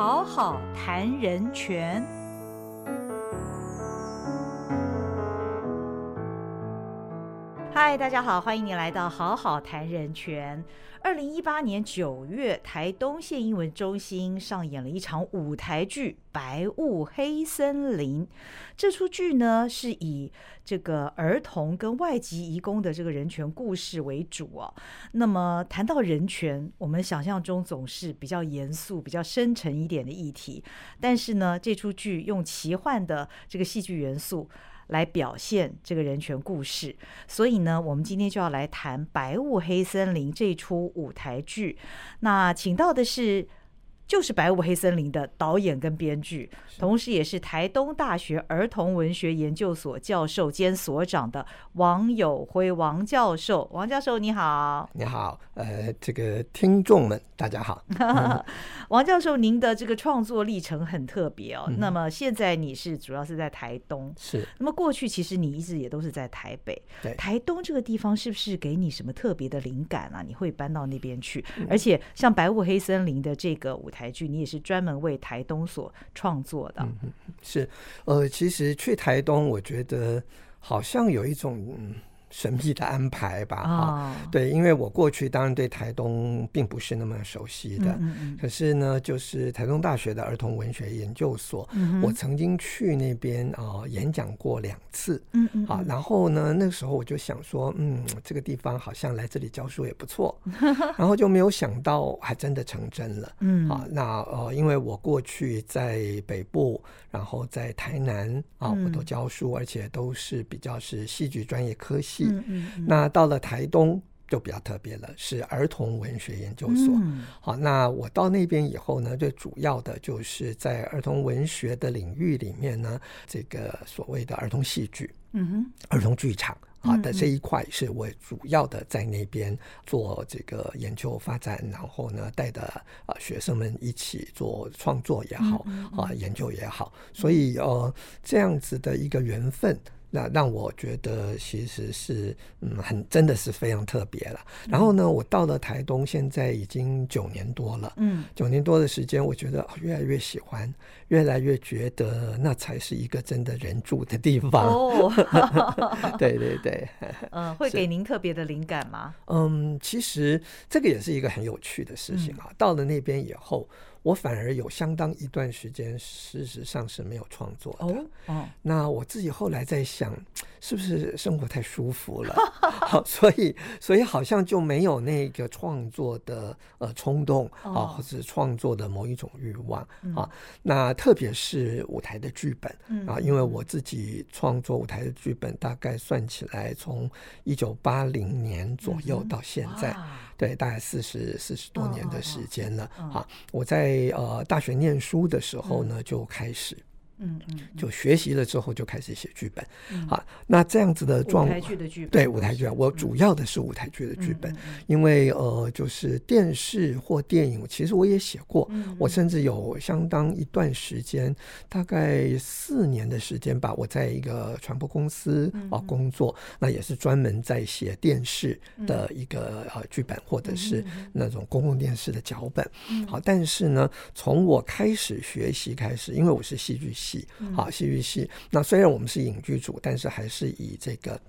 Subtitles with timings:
[0.00, 2.19] 好好谈人权。
[7.90, 10.64] 嗨，大家好，欢迎你来到好好谈人权。
[11.02, 18.24] 二零一八年九月，台东县英文中心上演了一场舞台剧《白雾黑森林》。
[18.76, 20.30] 这出剧呢，是以
[20.64, 24.72] 这个儿童跟外籍移工的这个人权故事为主哦。
[25.10, 30.62] 那么谈到人权，我们想象中总是比较严肃、比较深沉一点的议题。
[31.00, 34.48] 但是呢，这出剧用奇幻的这个戏剧元素。
[34.90, 36.94] 来表现这个人权故事，
[37.26, 41.78] 所以呢，我们今天就要来谈《白雾黑森林》这出舞台剧。
[42.20, 43.48] 那请到的是。
[44.10, 46.50] 就是《白雾黑森林》的导演跟编剧，
[46.80, 53.70] 同时也是台东大学儿童文学研究所教授兼所长的王友辉王教授。
[53.72, 57.84] 王教授你好，你好，呃，这个听众们大家好。
[58.90, 61.70] 王教授，您的这个创作历程很特别哦。
[61.78, 64.44] 那么现在你是主要是在台东，是。
[64.58, 66.82] 那么过去其实你一直也都是在台北。
[67.00, 67.14] 对。
[67.14, 70.20] 台东这个地方是不是给你什么特别的灵感啊？
[70.26, 71.44] 你会搬到那边去？
[71.68, 73.99] 而且像《白雾黑森林》的这个舞台。
[74.00, 76.88] 台剧，你也是专门为台东所创作的。
[77.42, 77.68] 是，
[78.06, 80.22] 呃，其实去台东，我觉得
[80.58, 81.94] 好像有一种嗯。
[82.30, 87.98] 神秘的安排吧，哈，对，因为我过去当然对台东并不是那么熟悉的，
[88.40, 91.68] 可是呢，就是台东大学的儿童文学研究所，
[92.02, 100.40] 我曾经去那边啊演讲过两次，嗯嗯，啊，然后呢，那个时候我就想说，嗯，这个地方好像来这里教书也不错，
[100.96, 112.19] 然后就没有想到还真的成真了，嗯，啊，那呃，因为我过去在北部，然后在台南啊，我都教书，而且都是比较是戏剧专业科系。
[112.28, 112.44] 嗯
[112.76, 116.94] 嗯，那到了台东就比较特别了，是儿童文学研究所。
[117.40, 132.62] 好，那我到那边以后呢，最主要的就是在儿童文学的领域里面呢，这个所谓的儿童戏剧，嗯哼，儿童剧场啊的这一块是我主要的在那边做这个研究发展，然后呢带的
[133.06, 135.66] 啊学生们一起做创作也好
[135.96, 137.92] 啊研究也好，所以呃
[138.22, 139.76] 这样子的一个缘分。
[140.10, 144.40] 那让我觉得其实是嗯很真的是非常特别了。
[144.68, 147.92] 然后呢，我到了台东，现在已经九年多了。
[147.96, 150.72] 嗯，九年多的时间，我觉得越来越喜欢，
[151.08, 154.66] 越来越觉得那才是一个真的人住的地方。
[154.66, 155.12] 哦，
[156.18, 156.88] 对对对。
[157.30, 159.14] 嗯， 会给您特别的灵感吗？
[159.26, 162.50] 嗯，其实这个也是一个很有趣的事情啊。
[162.58, 163.68] 到了那边以后。
[164.02, 168.06] 我反而有相当一段时间，事实上是没有创作的。
[168.26, 170.16] 哦，那我自己后来在想，
[170.60, 172.34] 是不是生活太舒服了？
[172.88, 180.28] 好，所以所以好像就没有那个创作的呃冲动啊，或者创作的某一种欲望啊。
[180.62, 187.10] 那特别是舞台的剧本啊，因为我自己创作舞台的剧本，大概算起来从
[187.44, 189.94] 一九八零年左右到现在。
[190.40, 192.84] 对，大概四十四十多年的时间了。
[192.96, 196.74] 啊，我在呃大学念书的时候呢，就开始。
[197.20, 199.64] 嗯嗯，就学习了之后就开始写剧本，
[200.08, 211.34] 好，那这样子的状舞台剧的剧本，对舞台剧啊，我主要的是舞台剧的剧本，因为呃，就是电视或电影，其实我也写过，我甚至有相当一段时间，
[211.68, 220.82] 大概四年的时间吧，我在一个传播公司啊工作，那也是专门在写电视的一个呃剧本，或者是
[221.12, 222.66] 那种公共电视的脚本，
[223.06, 227.09] 好，但是呢，从我开始学习开始，因为我是戏剧系。
[227.10, 228.30] 戏好，戏剧系。
[228.50, 231.20] 那虽然我们是影剧组，但是还是以这个。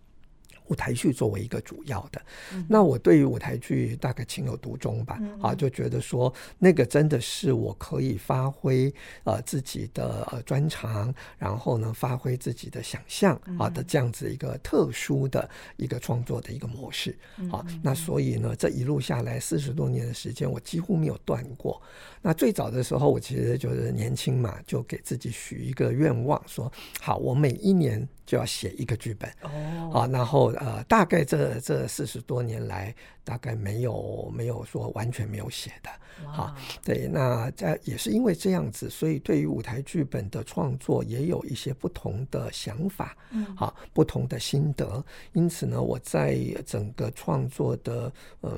[0.67, 2.21] 舞台剧作为一个主要的，
[2.69, 8.93] 那我对于舞台剧大概情有独钟吧，啊，就觉得说那个真的是我可以发挥
[9.25, 17.17] 呃自己的呃专长，然后呢发挥自己的想象啊的这样子一个特殊的一个创作的一个模式，
[17.51, 21.81] 啊，那所以呢这一路下来四十多年的时间，我几乎没有断过。
[22.21, 26.71] 那最早的时候，我其实就是年轻嘛，就给自己许一个愿望，说
[27.01, 28.07] 好，我每一年。
[28.31, 29.29] 就要写一个剧本。
[29.41, 32.95] 哦，啊，然后呃，大概这这四十多年来，
[33.25, 35.89] 大概没有没有说完全没有写的，
[36.25, 48.51] 好，对，那在也是因为这样子，所以对于舞台剧本的创作也有一些不同的想法，嗯，好，不同的心得，因此呢，我在整个创作的呃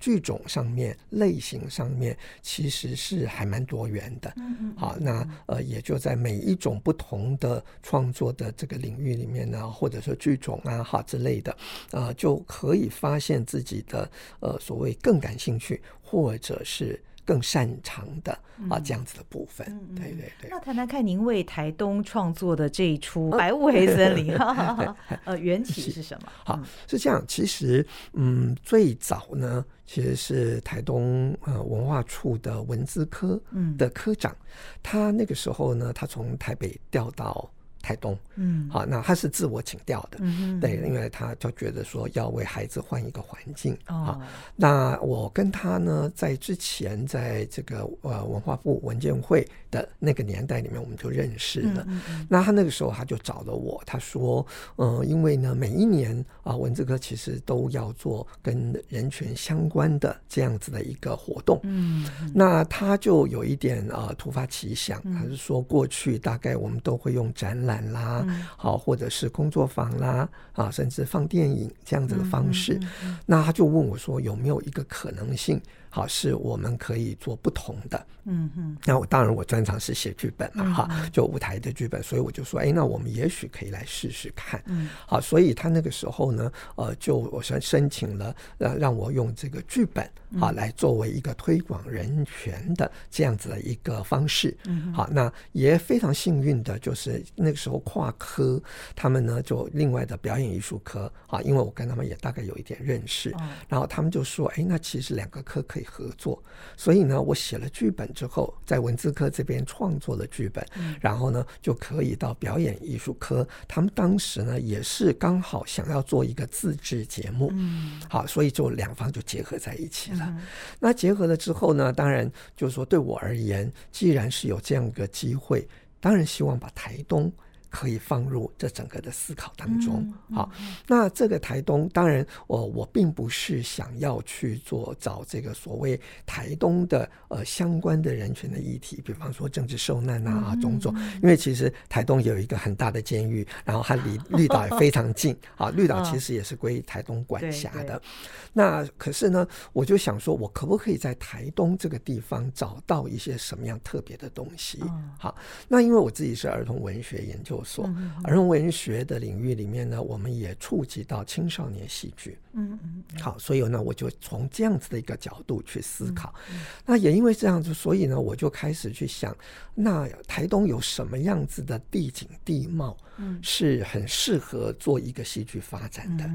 [0.00, 9.19] 剧种上面、类型上面，其实是还蛮多元的，嗯嗯，好，那呃也就在每一种不同的创作的这个领域。
[9.20, 11.54] 里面呢，或者说剧种啊，哈之类的，
[11.92, 18.32] 啊，就可以发现自己的呃所谓更感兴趣，或者是更擅长的
[18.68, 19.66] 啊这样子的部分。
[19.94, 20.50] 对对对。
[20.50, 24.34] 那谈谈看，您为台东创作的这一出《白雾黑森林》
[25.24, 26.32] 呃，缘起是什么？
[26.44, 27.22] 好，是这样。
[27.28, 33.40] 其实，嗯，最早呢，其实是台东呃文化处的文资科
[33.78, 34.34] 的科长，
[34.82, 37.48] 他那个时候呢，他从台北调到。
[37.90, 44.20] 台东，嗯，好，那他是自我请调的，嗯对，因为他就觉得说要为孩子换一个环境，哦，
[44.54, 51.84] 那我跟他呢，在之前在这个呃文化部文件会的那个年代里面，我们就认识了，
[52.28, 54.46] 那他那个时候他就找了我，他说，
[54.76, 67.79] 嗯，因为呢，每一年啊，文字科其实都要做跟人权相关的这样子的一个活动，嗯，那他就有一点啊突发奇想，他是说过去大概我们都会用展览。
[67.80, 72.78] 展啦，好，或者是工作坊啦，啊，甚至放电影这样子的方式，
[73.26, 75.60] 那他就问我说，有没有一个可能性？
[75.90, 78.06] 好，是我们可以做不同的。
[78.24, 84.62] 嗯哼，那我当然我专长是写剧本嘛，哈，就舞台的剧本，所以我就说，哎，那我们也许可以来试试看。
[84.66, 90.08] 嗯，好，所以他那个时候呢，呃，就我申申请了，让让我用这个剧本，
[90.38, 94.56] 好，来作为一个推广人权的这样子的一个方式。
[94.66, 98.62] 嗯，好，那也非常幸运的就是那个时候跨科，
[98.94, 103.34] 他们呢就另外的表演艺术科，啊，因为我跟他们也大概有一点认识，
[103.66, 105.79] 然后他们就说，哎，那其实两个科可以。
[105.84, 106.42] 合作，
[106.76, 110.64] 所以呢，我写了剧本之后，在文字科这边创作了剧本，
[111.00, 113.46] 然后呢，就可以到表演艺术科。
[113.66, 120.36] 他们当时呢，也是刚好想要做一个自制节目，嗯，好，所以就两方就结合在一起了。
[120.78, 125.66] 那结合了之后呢，当然就是说，对我而言，既然是有这样一个机会，
[126.00, 127.32] 当然希望把台东。
[127.70, 130.12] 可以放入这整个的思考当中。
[130.34, 130.50] 好，
[130.86, 140.94] 那这个台东，当然，我我并不是想要去做找这个所谓台东的呃相关的人权的议题，比方说政治受难啊种种。
[141.22, 148.02] 因为其实台东有一个很大的监狱，然后它离绿岛也非常近啊，绿岛其实也是归台东管辖的。
[148.52, 154.82] 那可是呢，我就想说，我可不可以在台东这个地方找到一些什么样特别的东西？
[155.18, 155.36] 好，
[155.68, 157.59] 那因为我自己是儿童文学研究。
[157.64, 157.88] 所
[158.24, 162.38] 儿童文学的领域里面呢，我们也触及到青少年戏剧。
[162.52, 166.34] 嗯嗯，好，所以呢，我就从这样子的一个角度去思考。
[166.84, 169.36] 那也因为这样子，所以呢，我就开始去想，
[169.74, 176.28] 那台东有什么样子的地景地貌，嗯，是很适合做一个戏剧发展的。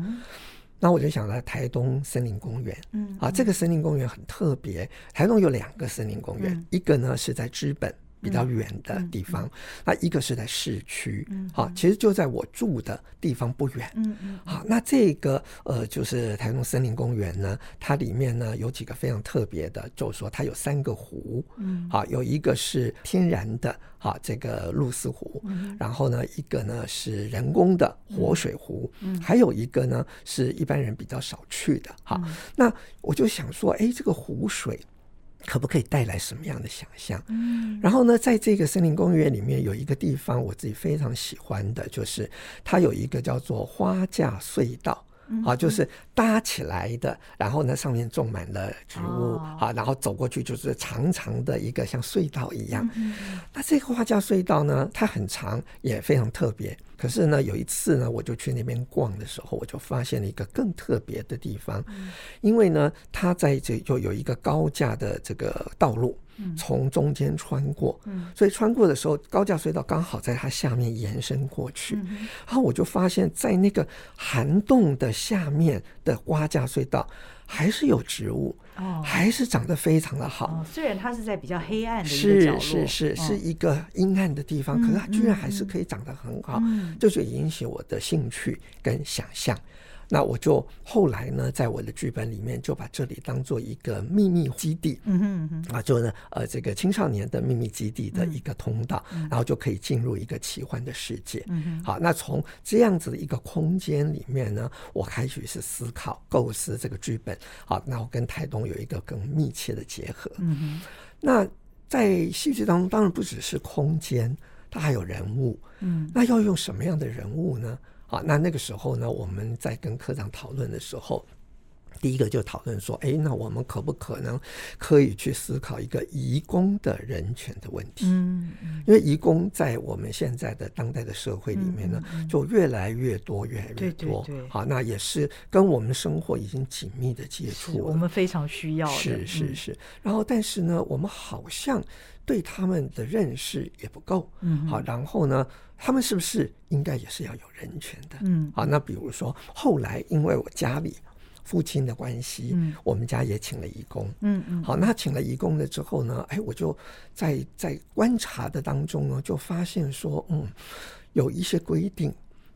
[0.80, 2.78] 那我就想了台东森林公园。
[2.92, 4.90] 嗯，啊，这个森林公园很特别。
[5.14, 7.94] 台东有两个森林公园，一个呢是在知本。
[8.26, 9.48] 比较远的地方，
[9.86, 13.92] 那一个是在市区，好，其实就在我住的地方不远。
[13.96, 25.44] 嗯嗯，好，那这个呃，就是台东森林公园呢，它里面呢有几个非常特别的，就是说它有三个湖，嗯，好，有一个是天然的，好，这个露丝湖，
[25.78, 32.20] 然后呢，一个呢是人工的活水湖，嗯，还有一个呢是一般人比较少去的，好，
[32.56, 34.80] 那我就想说，哎，这个湖水。
[35.46, 37.24] 可不可以带来什么样的想象？
[37.28, 42.30] 嗯，然后呢，在这个森林公园里面有一个地方，我自己非常喜欢的，就是
[42.64, 45.05] 它有一个叫做花架隧道。
[45.46, 52.90] 啊，就是搭起来的，然后呢，上面种满了植物，好，然后走过去就是长长的一个像隧道一样。
[53.54, 56.78] 那这个花架隧道呢，它很长，也非常特别。
[56.98, 61.84] 可是呢，有一次呢，我就去那边逛的时候，我就发现了一个更特别的地方，
[62.42, 66.18] 因为呢，它在这就有一个高架的这个道路。
[66.58, 68.00] 从中间穿过，
[68.36, 71.96] 所以穿过的时候，高架隧道刚好在它下面延伸过去，
[72.46, 77.08] 然后我就发现，在那个涵洞的下面的挖架隧道，
[77.46, 80.64] 还是有植物，哦，还是长得非常的好。
[80.70, 86.62] 虽然它是在比较黑暗的是是是是一个阴暗的地方，可是它居然还是可以长得很好，
[87.00, 89.58] 这就引起我的兴趣跟想象。
[90.10, 101.44] 那我就后来呢，在我的剧本里面就把这里当做一个秘密基地，嗯嗯啊，就呢呃这个青少年的秘密基地的一个通道，然后就可以进入一个奇幻的世界。
[101.48, 107.38] 嗯好，那从这样子的一个空间里面呢，我开始是思考构思这个剧本。
[107.66, 110.32] 好，那我跟台东有一个更密切的结合。
[110.38, 110.82] 嗯哼，
[111.20, 111.48] 那
[111.88, 114.36] 在戏剧当中，当然不只是空间，
[114.70, 115.60] 它还有人物。
[115.80, 117.78] 嗯，那要用什么样的人物呢？
[118.08, 121.26] 好，那那个时候呢，我们在跟科长讨论的时候，
[122.02, 124.40] 第一个就讨论说，哎，那我们可不可能
[124.78, 128.06] 可以去思考一个移工的人权的问题？
[128.08, 128.54] 嗯，
[128.86, 134.26] 因为移工在我们现在的当代的社会里面呢，就越来越多，越来越多。
[134.48, 138.88] 好，那也是跟我们生活已经紧密的接触，我们非常需要。
[138.88, 139.78] 是是是。
[140.02, 141.84] 然后，但是呢，我们好像
[142.26, 144.30] 对他们的认识也不够。
[144.42, 145.48] 嗯，好，然后呢，
[145.78, 148.18] 他们是不是应该也是要有人权的？
[148.22, 150.96] 嗯，好，那比如说后来，因为我家里。
[151.46, 154.12] 父亲的关系，我们家也请了义工。
[154.20, 156.76] 嗯嗯，好，那请了义工了之后呢，哎，我就
[157.14, 160.46] 在在观察的当中呢，就发现说，嗯，
[161.14, 162.14] 有一些规定，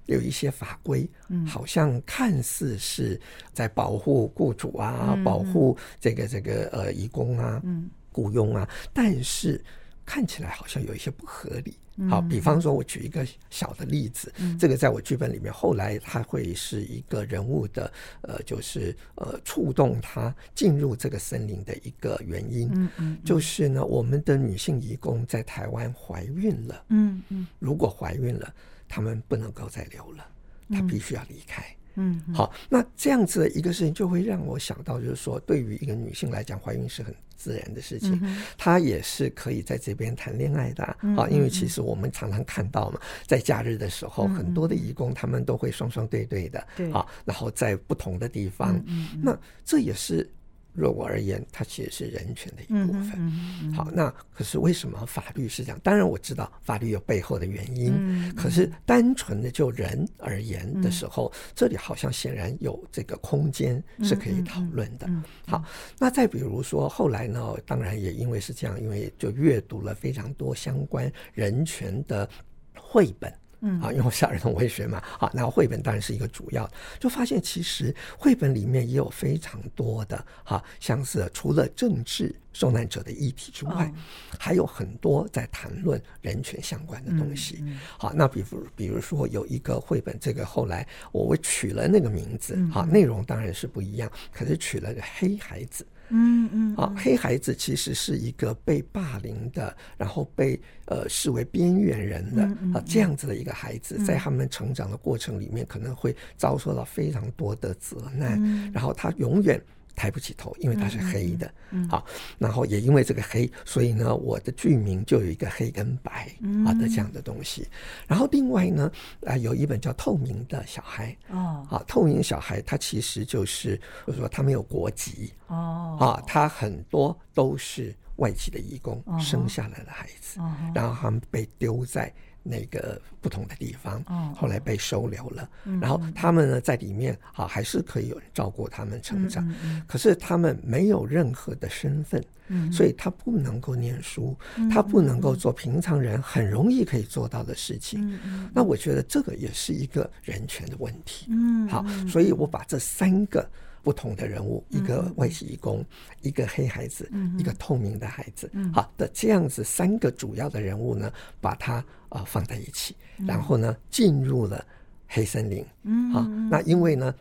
[0.07, 3.19] 有一些法规，嗯，好像看似是
[3.53, 9.63] 在保护雇主啊，保护这个这个呃义工啊，嗯，雇佣啊，但是
[10.09, 11.77] 看起来好像有一些不合理。
[12.09, 22.71] 好，比方说，我举一个小的例子，这个在我剧本里面，后来他会是一个人物的，呃，就是呃，触动他进入这个森林的一个原因。
[22.73, 26.85] 嗯嗯，就是呢，我们的女性义工在台湾怀孕了。
[26.87, 28.51] 嗯嗯，如果怀孕了，
[28.87, 30.25] 他们不能够再留了，
[30.71, 31.63] 她必须要离开。
[31.95, 38.21] 嗯，好，那这样子的一个事情，就会让我想到，就是说，对于一个女性来讲，怀孕是很自然的事情，
[38.57, 41.27] 她也是可以在这边谈恋爱的啊。
[41.29, 46.91] 因为其实我们常常看到嘛，在假日的时候，很多的义工他们都会双双对对的，对。
[46.91, 48.81] 啊，然后在不同的地方，
[49.21, 50.29] 那这也是。
[50.75, 53.31] 对我而言，它其实是人权的一部分。
[53.73, 55.79] 好，那可是为什么法律是这样？
[55.83, 65.09] 当然我知道法律有背后的原因，可是单纯的就人而言的时候，这里好像显然有这个空间是可以讨论的。
[65.45, 65.63] 好，
[65.97, 72.29] 那再比如说后来呢，当然也因为是这样，因为就阅读了非常多相关人权的
[72.73, 73.33] 绘本。
[73.61, 83.91] 嗯啊，因为我是儿童文学嘛，啊，那绘本当然是一个主要，就发现其实绘本里面也有非常多的哈，像是除了政治受难者的议题之外，
[84.37, 87.63] 还有很多在谈论人权相关的东西。
[87.97, 95.85] 好，那比如比如说有一个绘本，这个后来我我取了那个名字，好，内容当然是不一样，可是取了个黑孩子。
[96.09, 109.61] 嗯嗯，啊，黑孩子其实是一个被霸凌的，然后被呃视为边缘人的啊这样子的一个孩子，在他们成长的过程里面，可能会遭受到非常多的责难，然后他永远。
[109.99, 111.53] 抬不起头，因为它是黑的，
[111.89, 112.05] 好，
[112.37, 116.31] 然后也因为这个黑，所以呢，我的剧名就有一个黑跟白
[116.65, 117.67] 啊的这样的东西。
[118.07, 118.89] 然后另外呢，
[119.25, 123.75] 啊，有一本叫《透明的小孩》哦，啊，透明小孩，他其实就是，
[124.07, 130.39] 就是说他没有国籍哦，啊，他很多都是外籍的义工生下来的孩子，
[130.73, 132.09] 然后他们被丢在。
[132.43, 134.03] 那个不同的地方，
[134.33, 135.49] 后来被收留了，
[135.81, 139.47] 然后他们呢在里面啊还是可以有人照顾他们成长，
[139.87, 142.23] 可是他们没有任何的身份，
[142.71, 144.35] 所以他不能够念书，
[144.71, 148.19] 他不能够做平常人很容易可以做到的事情。
[148.53, 151.27] 那我觉得这个也是一个人权的问题。
[151.29, 153.47] 嗯，好，所以我把这三个。
[153.83, 155.85] 不同的人物，一个外籍义工，
[156.21, 162.95] 一个黑孩子，一个透明的孩子，好的这样子三个主要的人物呢，把它啊放在一起，
[163.27, 164.63] 然后呢进入了
[165.07, 167.13] 黑森林，嗯好，那因为呢。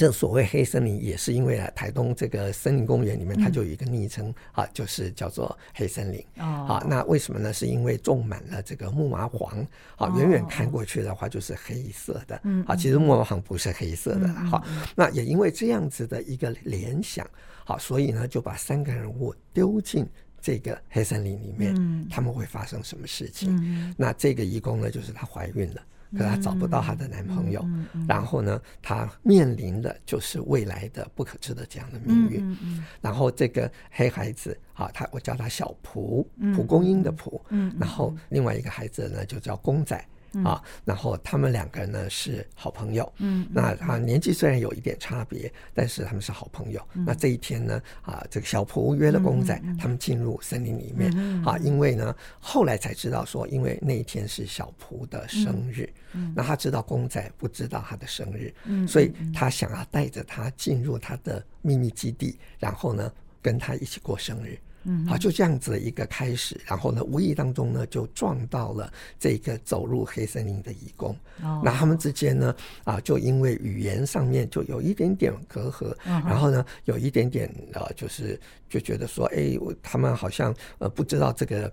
[0.00, 6.24] 这所谓黑森林，也是因为啊，台东这个森林公园里面，它就有一个昵称啊，就是叫做黑森林。
[6.38, 7.52] 哦，好，那为什么呢？
[7.52, 9.60] 是因为种满了这个木麻黄，
[9.96, 12.40] 啊，远远看过去的话就是黑色的。
[12.44, 14.26] 嗯，啊，其实木麻黄不是黑色的。
[14.32, 14.64] 好，
[14.96, 17.28] 那也因为这样子的一个联想，
[17.66, 20.08] 好，所以呢，就把三个人物丢进
[20.40, 23.54] 这个黑森林里面，他们会发生什么事情？
[23.60, 25.82] 嗯那这个义工呢，就是她怀孕了。
[26.16, 27.64] 可她找不到她的男朋友，
[28.08, 32.56] 然后呢，她面临的就是未来的不可知的这样的命运。
[33.00, 37.40] 然后这个黑孩子啊，他我叫他小蒲，蒲公英的蒲。
[37.78, 40.04] 然后另外一个孩子呢，就叫公仔。
[40.44, 46.80] 啊，然后他们两个人呢是好朋友，嗯，那他年纪虽然有一点差别，但是他们是好朋友。
[46.94, 51.12] 那这一天呢，啊，这个小仆约了公仔，他们进入森林里面，
[51.44, 64.58] 啊，因为呢，后来才知道说，因为那一天是小仆的生日，嗯，那他知道公仔不知道他的生日，嗯，所以他想要带着他进入他的秘密基地，然后呢，跟他一起过生日。
[64.84, 71.14] 嗯，好，就这样子的一个开始，然后呢，无意当中呢，就撞到了这个走入黑森林的义工。
[71.42, 81.70] 哦，那他们之间呢，啊，就因为语言上面就有一点点隔阂，嗯然后呢，有一点点呃，就是就觉得说，哎，他们好像呃不知道这个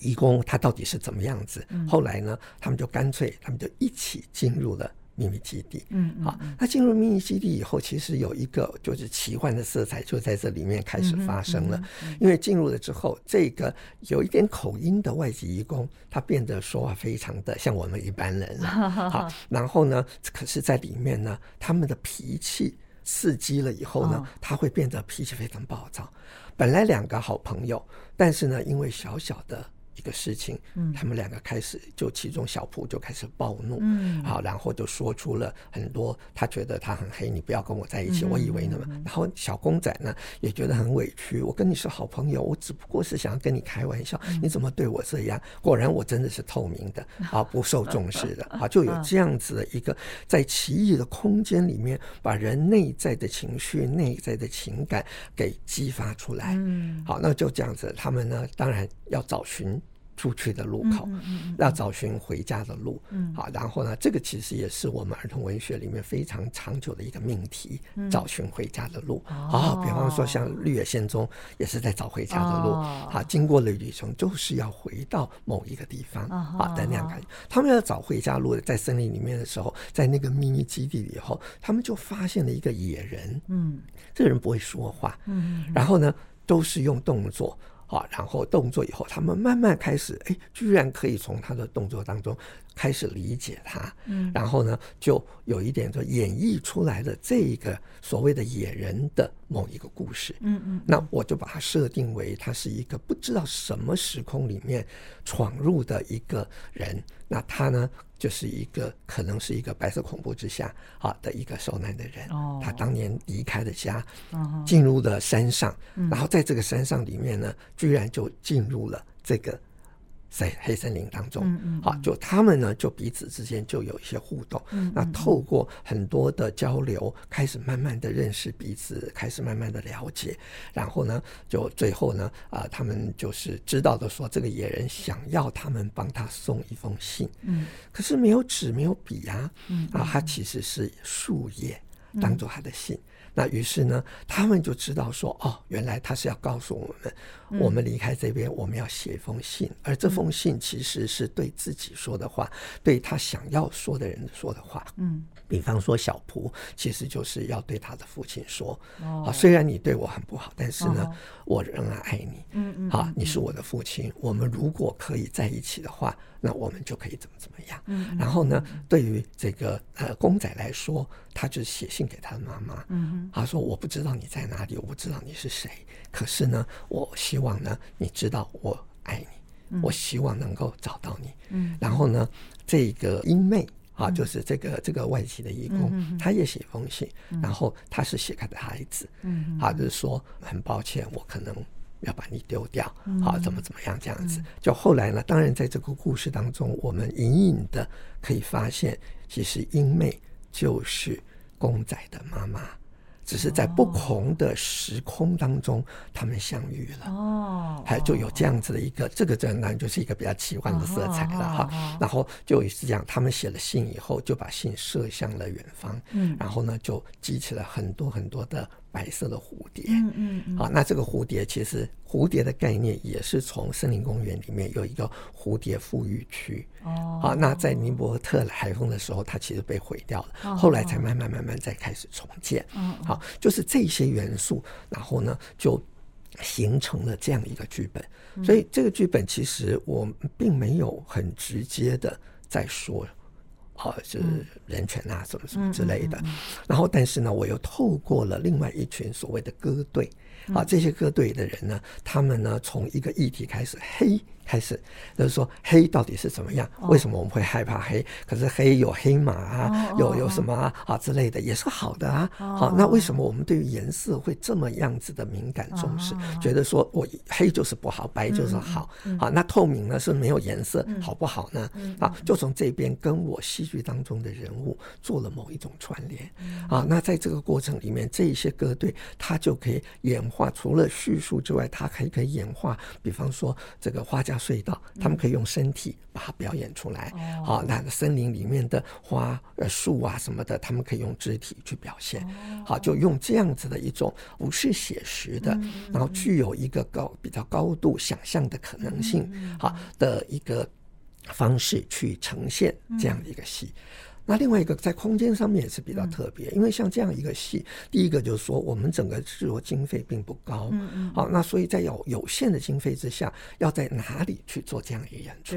[0.00, 1.66] 义工他到底是怎么样子。
[1.88, 5.84] 后来呢，他们就干脆，他们就一起进入了秘密基地。
[5.90, 11.82] 嗯，好，那进入秘密基地以后，其实有一个就是奇幻的色彩就在这里面开始发生了。
[12.20, 13.74] 因为进入了之后，这个
[14.08, 18.68] 有一点口音的外籍义工，他变得说话非常的像我们一般人了。
[19.10, 26.10] 好，然后呢，可是在里面呢，他们的脾气刺激了以后呢，他会变得脾气非常暴躁。
[26.56, 27.84] 本来两个好朋友，
[28.16, 29.64] 但是呢，因为小小的。
[29.96, 38.24] 一个事情，嗯，他们两个开始就其中小蒲就开始暴怒，嗯，好，然后就说出了很多，他觉得他很黑，你不要跟我在一起。
[38.24, 45.40] 我以为那么，然后小公仔呢也觉得很委屈，我跟你是好朋友，我只不过是想要跟你开玩笑，你怎么对我这样？
[45.60, 55.04] 果然我真的是透明的 啊，不受重视的啊，就有这样子的一个在奇异的空间里面，把人内在的情绪、内在的情感
[55.34, 56.54] 给激发出来。
[56.56, 59.80] 嗯，好，那就这样子，他们呢当然要找寻。
[60.20, 61.08] 出去的路口，
[61.56, 63.00] 要找寻回家的路。
[63.34, 69.22] 好，然后呢，这个其实也是我们儿童文学里面非常长久的一个命题，找寻回家的路。
[69.24, 71.24] 啊，比方说像《绿野仙踪》
[71.56, 72.72] 也是在找回家的路。
[72.72, 76.22] 啊，经过了旅程，就是要回到某一个地方。
[76.26, 77.26] 啊，的那样感觉。
[77.48, 83.40] 他们要找回家路，在森林里面的时候，在那个秘密基地里后，他们就发现了一个野人。
[83.48, 83.80] 嗯，
[84.12, 85.18] 这个人不会说话。
[85.24, 87.58] 嗯，然后呢，都是用动作。
[87.90, 92.38] 好，然后动作以后，他们慢慢开始，哎，居然可以从他的动作当中
[92.72, 104.86] 开始理解他，嗯，然后呢，就有一点就演绎出来的这一个所谓的野人的某一个故事，嗯嗯，那我就把它设定为他是一个不知道什么时空里面
[105.24, 107.90] 闯入的一个人，那他呢？
[108.20, 112.28] 就是一个可能是一个白色恐怖之下啊的一个受难的人，
[112.62, 114.04] 他当年离开了家，
[114.64, 115.74] 进入了山上，
[116.10, 119.58] 然后在这个山上里面呢，居然就进入了这个。
[120.30, 124.62] 在黑森林当中，好，就他们呢，就彼此之间就有一些互动。
[124.94, 130.38] 那透过很多的交流，开始慢慢的认识彼此，开始慢慢的了解。
[130.72, 137.28] 然后呢，就最后呢，啊，他们就是知道的说，这个野人想要他们帮他送一封信。
[137.42, 139.50] 嗯，可是没有纸，没有笔啊。
[139.66, 141.82] 嗯，啊，他其实是树叶
[142.20, 142.96] 当做他的信。
[143.34, 152.50] 那于是呢，他们就知道说，哦，原来他是要告诉我们，我们离开这边，我们要写一封信，而这封信其实是对自己说的话，
[152.82, 154.84] 对他想要说的人说的话。
[154.96, 161.06] 嗯，比方说小仆，其实就是要对他的父亲说，啊，虽然你对我很不好，但是呢，
[161.44, 162.44] 我仍然爱你。
[162.52, 166.16] 嗯嗯，好，你是我的父亲，我们如果可以在一起的话。
[166.42, 167.78] 那我们就可以怎么怎么样？
[167.84, 172.82] 嗯，然后呢，对于这个呃公仔来说，他就写信给他的妈妈。
[172.88, 175.70] 嗯他说：“我不知道你在哪里，我不知道你是谁，
[176.10, 179.22] 可是呢，我希望呢，你知道我爱
[179.68, 182.26] 你，我希望能够找到你。”嗯，然后呢，
[182.66, 183.68] 这个英妹
[184.00, 187.08] 啊，就是这个这个外籍的义工，他也写一封信，
[187.42, 191.54] 然后他是写给孩子，嗯，他就是说很抱歉，我可能。
[192.02, 192.90] 要把你丢掉，
[193.22, 194.42] 好，怎么怎么样这样子？
[194.58, 195.22] 就后来呢？
[195.24, 197.86] 当然，在这个故事当中，我们隐隐的
[198.22, 200.18] 可以发现，其实英妹
[200.50, 201.22] 就是
[201.58, 202.62] 公仔的妈妈。
[203.30, 207.06] 只是在不同的时空当中，他们相遇了。
[207.06, 211.96] 哦，还就有这样子的一个，这个当然就是一个比较奇幻的色彩了哈。
[212.00, 215.96] 然后就是这样，他们写了信以后，就把信射向了远方。
[216.10, 219.84] 嗯，然后呢，就激起了很多很多的白色的蝴蝶。
[219.88, 220.12] 嗯
[220.46, 220.56] 嗯。
[220.56, 226.66] 好，那这个蝴蝶其实蝴蝶的概念也是从森林公园里面有一个蝴蝶富裕区。
[226.84, 227.18] 哦。
[227.22, 232.64] 好，那在尼伯特海风的时候，它其实被毁掉了，后来才慢慢慢慢再开始重建。
[232.74, 232.94] 嗯。
[233.04, 233.20] 好。
[233.38, 235.82] 就是这些元素，然后呢，就
[236.40, 238.04] 形成了这样一个剧本。
[238.44, 243.06] 所以这个剧本其实我并没有很直接的在说，
[243.80, 244.20] 啊，是
[244.66, 246.22] 人权啊，什么什么之类的。
[246.68, 250.10] 然后，但是呢，我又透过了另外一群所谓的歌队，
[250.52, 254.20] 啊，这些歌队的人呢，他们呢，从一个议题开始黑。
[254.50, 254.78] 开始
[255.16, 256.68] 就是说黑到底是怎么样？
[256.88, 258.04] 为什么我们会害怕黑？
[258.26, 262.28] 可是黑有黑马啊，有有什么啊啊之类的也是好的啊。
[262.36, 266.16] 好，那为什么我们对于颜色会这么样子的敏感重视？
[266.42, 268.90] 觉得说我黑就是不好，白就是好。
[269.20, 271.70] 好，那透明呢是没有颜色，好不好呢？
[272.00, 276.28] 啊，就从这边跟我戏剧当中的人物做了某一种串联。
[276.68, 282.76] 啊，那在这个过程里面，这一些歌队它就可以演化，除了叙述之外，它还可以演化。
[283.00, 284.39] 比方说这个画家。
[284.40, 287.12] 隧道，他们可以用身体把它表演出来。
[287.44, 292.26] 好，那森林里面的花、呃树啊什么的，他们可以用肢体去表现。
[292.64, 295.52] 好，就用这样子的一种不是写实的，
[295.92, 300.66] 然后具有一个高比较高度想象的可能性，好，的一个
[301.24, 303.74] 方式去呈现这样的一个戏。
[304.30, 315.56] 那另外一个在空间上面也是比较特别，因为像这样一个戏，第一个就是说我们整个制作经费并不高，嗯嗯，好，那所以在有有限的经费之下，要在哪里去做这样一个演出？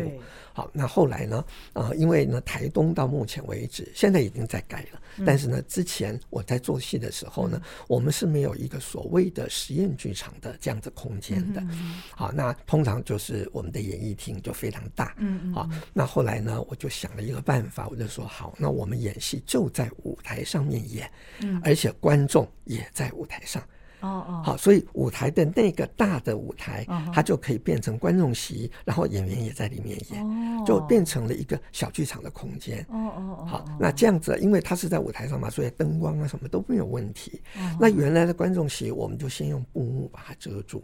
[0.53, 1.45] 好，那后来呢？
[1.73, 11.63] 啊，因为呢，台东到目前为止，现在已经在改了，但是呢，之前我在做戏的时候呢，我们是没有一个所谓的实验剧场的这样子空间的。
[12.15, 15.13] 好，那通常就是我们的演艺厅就非常大。
[15.19, 15.53] 嗯嗯。
[15.53, 23.61] 好，那后来呢，我就想了一个办法，我就说好，那我们演戏就在舞台上面演，嗯，而且观众也在舞台上。
[23.99, 32.85] 哦哦，好，所以舞台的那个大的舞台，它就可以变成观众席，然后演员也在里面演，就变成了一个小剧场的空间。
[32.89, 37.41] 哦哦哦，好，那这样子，因为它是在舞台上嘛，所以灯光啊什么都没有问题。
[37.79, 40.83] 那原来的观众席，我们就先用布幕把它遮住。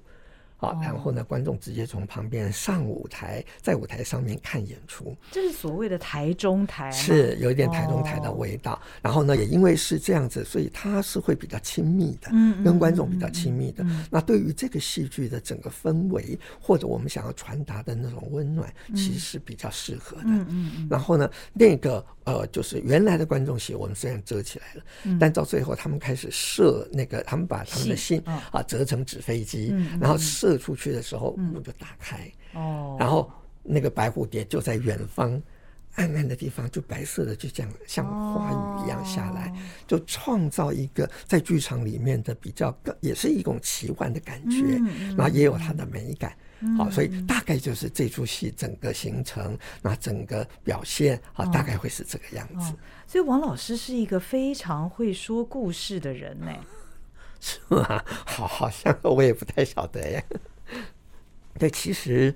[0.62, 5.16] 好，然后呢，观众直接从旁边上舞台，在舞台上面看演出。
[5.32, 8.78] 这是所谓的台中台，是有一点台中台的味道。
[9.02, 13.86] 然后呢，也因为是这样子，所以它是会比较亲密的，嗯，跟观众比较亲密的。
[14.12, 20.24] 那对于这个戏剧的整个氛围，或者我们想要传达的那种温暖，其实是比较适合的。
[20.26, 20.88] 嗯嗯。
[20.90, 30.49] 然后呢，那个呃，就是原来的观众席，我们虽然遮起来了，但到最后他们开始设那个，他们把他们的信啊折成纸飞机，然后设。
[30.50, 33.32] 射出去的时候，幕就打开，哦，然后
[33.62, 35.40] 那个白蝴蝶就在远方
[35.96, 39.54] 暗暗的地方，就白色的，就这样像花雨一样下来，
[39.86, 44.80] 就创造一个在剧场里面的比较，也是一种奇幻的感觉，
[45.16, 46.36] 然后也有它的美感，
[46.78, 52.74] 好，所以大概就是这出戏整个行程，那整个表现，啊，大概会是这个样子。
[53.06, 56.52] 所以王老师是一个非常会说故事的人呢。
[57.40, 58.04] 是吗？
[58.26, 60.24] 好，好像我也不太晓得呀。
[61.58, 62.34] 对，其实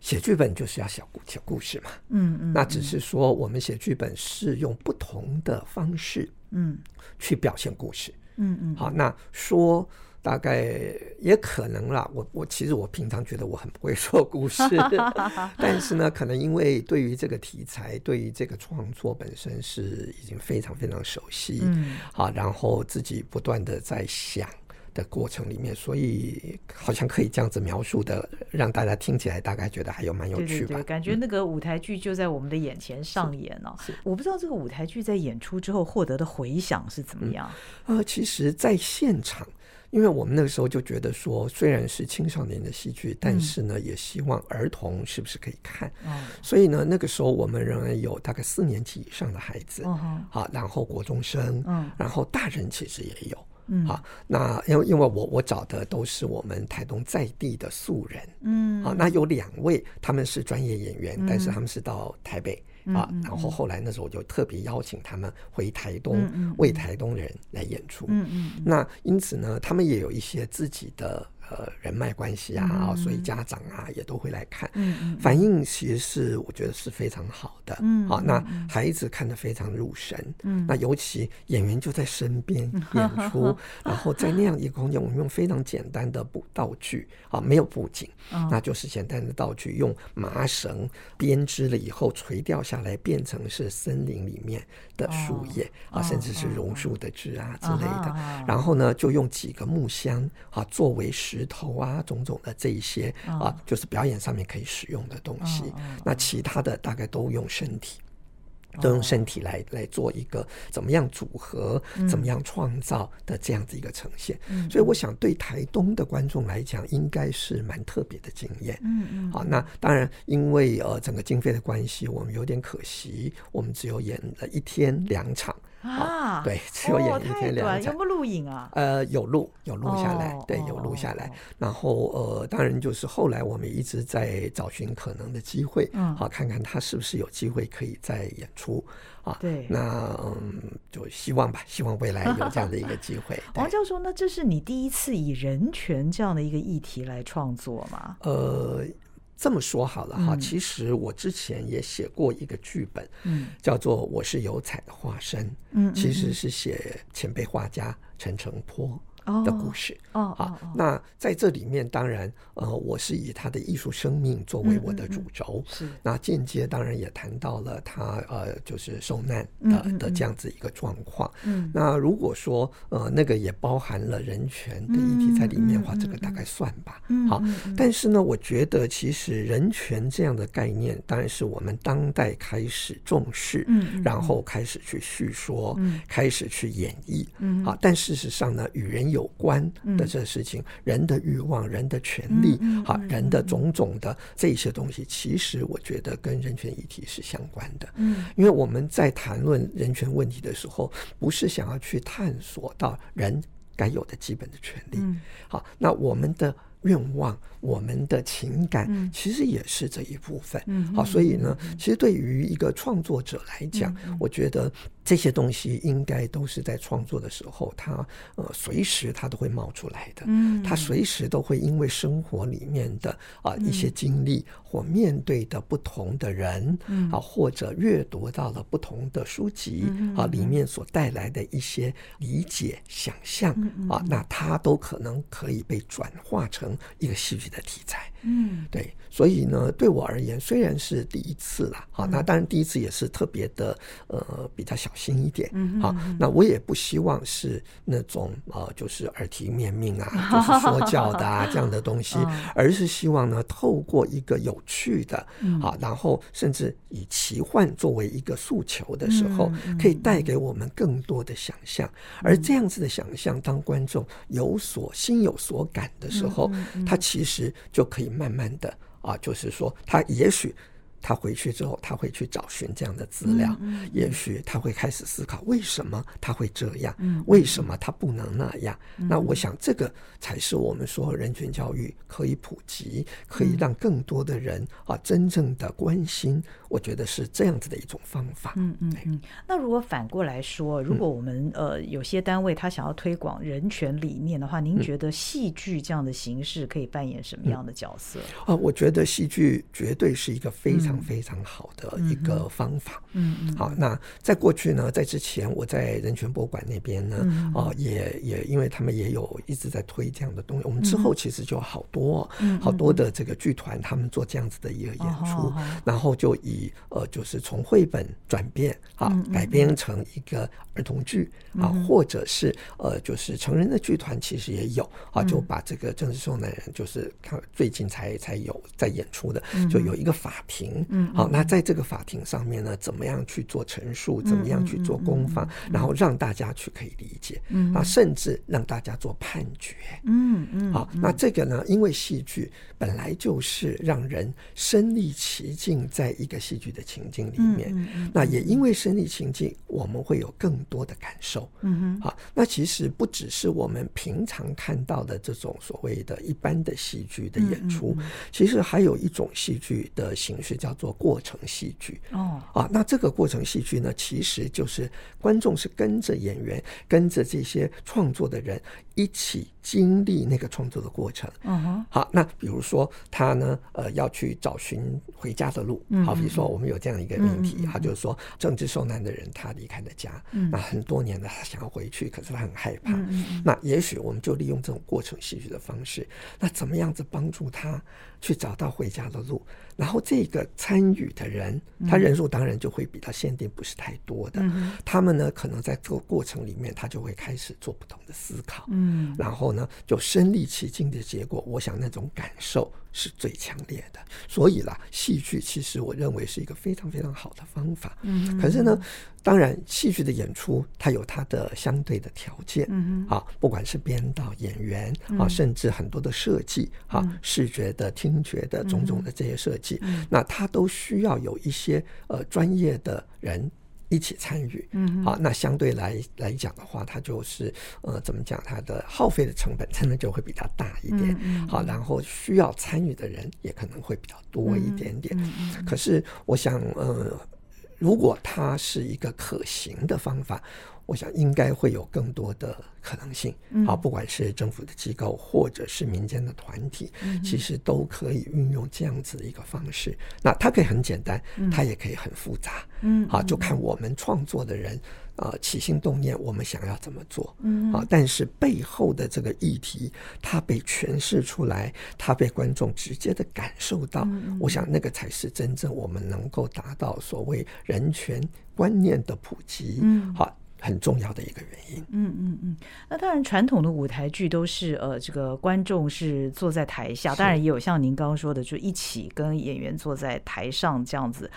[0.00, 1.90] 写剧本就是要写故写故事嘛。
[2.08, 2.52] 嗯嗯。
[2.52, 6.78] 那只是说，我们写剧本是用不同的方式，嗯，
[7.18, 8.12] 去表现故事。
[8.36, 8.76] 嗯嗯。
[8.76, 9.88] 好，那说。
[10.22, 12.08] 大概也可能啦。
[12.14, 14.62] 我我其实我平常觉得我很不会说故事，
[15.58, 24.48] 但是呢，可能因为对于这个题材，对于这个创作本身是已经非常非常熟悉，嗯，好，然后自己不断的在想
[24.94, 30.80] 的过程里面，所以好像可以这样子描述的，让大家听起来大概觉得还有蛮有趣吧。
[30.82, 33.74] 感觉那个舞台剧就在我们的眼前上演哦。
[34.04, 37.50] 我不知道这个舞台剧在演出之后获得的回响是怎么样。
[37.86, 39.44] 呃，其实，在现场。
[39.92, 45.92] 因为我们那个时候就觉得说，虽然是青少年的戏剧，但是呢，也希望儿童是不是可以看。
[46.40, 51.90] 所以呢，那个时候我们仍然有大概四年级以上的孩子，啊，然后国中生，嗯。
[51.98, 53.38] 然后大人其实也有。
[53.86, 62.62] 好，那因为因为我我找的都是我们台东在地的素人，嗯，好，那有两位他们是专业演员，但是他们是到台北。
[62.86, 68.06] 啊，然后后来那时候我就特别邀请他们回台东为台东人来演出。
[68.08, 71.26] 嗯嗯，那因此呢，他们也有一些自己的。
[71.52, 77.76] 呃，人脉关系啊，所以家长啊也都会来看，嗯反应其实是我觉得是非常好的。
[77.82, 80.34] 嗯，好，那孩子看得非常入神。
[80.44, 82.62] 嗯，那尤其演员就在身边
[82.94, 88.08] 演出，然后在那样一个空间，我们用非常简单的布道具啊，没有布景，
[88.50, 90.88] 那就是简单的道具，用麻绳
[91.18, 94.64] 编织了以后垂掉下来，变成是森林里面
[94.96, 98.14] 的树叶啊，甚至是榕树的枝啊之类的。
[98.46, 101.41] 然后呢，就用几个木箱啊作为石。
[101.42, 105.64] 石头啊，种种的这一些啊，就是表演上面可以使用的东西。
[106.04, 107.98] 那其他的大概都用身体，
[108.80, 114.38] 都用身体来来做一个怎么样组合、怎么样创造的这样子一个呈现。
[114.70, 118.78] 所以我想，对台东的观众来讲，应该是蛮特别的经验。
[118.84, 119.32] 嗯嗯。
[119.32, 125.52] 好，那当然，因为呃整个经费的关系，我们有点可惜，我们只有演了一天两场。
[125.82, 128.70] 啊，对，只有演一天两场，有没有录影啊？
[128.72, 131.30] 呃，有录，有录下来，对，有录下来。
[131.58, 138.84] 然后呃，当然就是后来我们一直在找寻可能的机会，嗯，好，看看他是不是有机会可以再演出
[139.22, 139.36] 啊？
[139.40, 143.40] 对，那嗯，就希望吧，希望未来有这样的一个机会。
[143.56, 148.16] 王教授，那这是你第一次以人权这样的一个议题来创作吗？
[148.20, 148.84] 呃。
[149.42, 158.96] 这么说好了哈，其实我之前也写过一个剧本，嗯，叫做《我是油彩的化身》，嗯，其实是写前辈画家陈澄波
[159.44, 159.96] 的故事。
[160.12, 165.64] 哦，好，那在这里面，当然，呃，我是以他的艺术生命作为我的主轴。
[165.66, 171.30] 是，那间接当然也谈到了他呃，就是受难的的这样子一个状况。
[171.44, 177.00] 嗯，那如果说呃，那个也包含了人权的议题在里面的话，这个大概算吧。
[177.08, 177.42] 嗯，好，
[177.76, 189.62] 但是呢，我觉得其实人权这样的概念，当然是我们当代开始重视，嗯，然后开始去叙说，嗯，开始去演绎，嗯，好，但事实上呢，与人有关。
[189.96, 197.88] 的这事情，人的欲望、人的权利，好，人的种种的这些东西，其实我觉得跟人权议题是相关的。
[197.96, 203.42] 嗯，因为我们在谈论人权问题的时候，不是想要去探索到人
[203.76, 204.98] 该有的基本的权利。
[205.46, 207.38] 好，那我们的愿望。
[207.62, 210.60] 我们的情感其实也是这一部分，
[210.94, 214.70] 好，所以呢，其实对于一个创作者来讲，我觉得
[215.04, 226.76] 这些东西应该都是在创作的时候，他呃随时他都会冒出来的，嗯，他随时都会因为生活里面的啊一些经历或面对的不同的人，
[227.12, 229.84] 啊，或者阅读到了不同的书籍
[230.16, 233.52] 啊里面所带来的一些理解、想象
[233.88, 237.51] 啊，那他都可能可以被转化成一个戏剧。
[237.52, 252.18] 的题材，嗯，对，所以呢，对我而言，虽然是第一次了，好，那当然第一次也是特别的，呃，比较小心一点，嗯，好，那我也不希望是那种呃，就是耳提面命啊， 就是说教的啊 这样的东西，
[252.54, 255.16] 而是希望呢，透过一个有趣的，
[255.62, 261.88] 啊，然后甚至以奇幻作为一个诉求的时候，可以带给我们更多的想象，
[262.22, 266.50] 而这样子的想象，当观众有所心有所感的时候，
[266.86, 267.41] 他其实。
[267.72, 270.54] 就可以慢慢的啊，就是说，他也许。
[271.02, 273.54] 他回去之后，他会去找寻这样的资料，
[273.92, 276.94] 也许他会开始思考为什么他会这样，
[277.26, 278.78] 为什么他不能那样。
[278.96, 286.40] 那我想，这个才是我们说人权教育可以普及，可以让更多的人啊真正的关心。
[286.68, 288.54] 我觉得是这样子的一种方法。
[288.56, 289.20] 嗯嗯嗯。
[289.46, 298.20] 那如果反过来说，如果我们呃有些单位他想要推广人权理念的话，您觉得戏剧这样的形式可以扮演什么样的角色？
[298.46, 300.91] 啊，我觉得戏剧绝对是一个非常。
[301.00, 303.02] 非常好的一个方法。
[303.12, 303.56] 嗯嗯。
[303.56, 307.16] 好，那在过去呢，在之前我在人权博物馆那边呢，
[307.54, 310.64] 啊，也也因为他们也有一直在推这样的东西。
[310.64, 312.28] 我们之后其实就好多，
[312.60, 315.52] 好多的这个剧团，他们做这样子的一个演出，
[315.84, 330.81] 然后就以呃，就是从绘本转变啊，改编成一个儿童剧啊，或者是呃，就是成人的剧团其实也有啊，就把这个政治受难人，就是看最近才才有在演出的，就有一个法庭。
[330.88, 334.20] 嗯，好，那在这个法庭上面呢，怎么样去做陈述？
[334.22, 335.48] 怎么样去做攻防？
[335.70, 357.96] 然后让大家去可以理解，嗯，啊，甚至让大家做判决，嗯嗯，好，那这个呢，因为戏剧本来就是让人身临其境，在一个戏剧的情境里面，那也因为身临情境，我们会有更多的感受，嗯哼，好，那其实不只是我们平常看到的这种所谓的一般的戏剧的演出，
[358.32, 360.71] 其实还有一种戏剧的形式叫。
[360.74, 368.60] 做过程戏剧哦啊，那这个过程戏剧呢，其实就是观众是跟着演员，跟着这些创作的人
[368.94, 371.30] 一起经历那个创作的过程。
[371.42, 375.84] 嗯哼，好，那比如说他呢，呃，要去找寻回家的路。
[376.04, 382.92] 好，比如说我们有这样一个命题，他就是说政治受难的人，他离开了家，那很多年了，他想要回去，可是他很害怕。
[383.44, 386.06] 那也许我们就利用这种过程戏剧的方式，
[386.38, 387.80] 那怎么样子帮助他
[388.20, 389.40] 去找到回家的路？
[389.76, 394.42] 然后这个参与的人，他人数当然就会比他限定，不是太多的。
[394.84, 398.66] 他们呢，可能在这个过程里面，他就会开始做不同的思考。
[398.70, 402.72] 嗯，然后呢，就身临其境的结果，我想那种感受。
[402.92, 407.96] 是最强烈的，所以啦，戏剧其实我认为是一个非常非常好的方法。
[408.02, 408.78] 嗯，可是呢，
[409.22, 412.66] 当然，戏剧的演出它有它的相对的条件。
[412.70, 423.50] 嗯啊，不管是编导、演员啊，甚至很多的设计啊，视觉的、听觉的种种的这些设计，那它都需要有一些呃专业的人。
[423.94, 427.52] 一起参与，嗯，好，那相对来来讲的话，它就是
[427.82, 435.16] 呃，怎么讲，它的耗费的成本真的就会比较大一点，嗯好，然后需要参与的人也可能会比较多一点点。
[435.66, 437.20] 可是，我想，呃，
[437.78, 440.42] 如果它是一个可行的方法。
[440.92, 443.34] 我想应该会有更多的可能性。
[443.66, 446.92] 好，不管是政府的机构或者是民间的团体，
[447.24, 449.96] 其实都可以运用这样子的一个方式。
[450.20, 451.18] 那它可以很简单，
[451.50, 452.62] 它也可以很复杂。
[452.82, 454.78] 嗯，好，就看我们创作的人。
[455.16, 457.36] 啊，起心动念，我们想要怎么做？
[457.40, 464.08] 嗯，啊，但是背后的这个议题，它被诠释出来，它被观众直接的感受到，
[464.40, 468.26] 我想那个才是真正我们能够达到所谓人权
[468.56, 469.80] 观念的普及。
[469.82, 470.34] 嗯，好。
[470.62, 471.84] 很重要的一个原因。
[471.90, 472.56] 嗯嗯嗯，
[472.88, 481.28] 那当然，传统的舞台剧都是呃，这个观众是坐在台下，当然也有像您刚刚说的，就一起跟演员坐在台上这样子。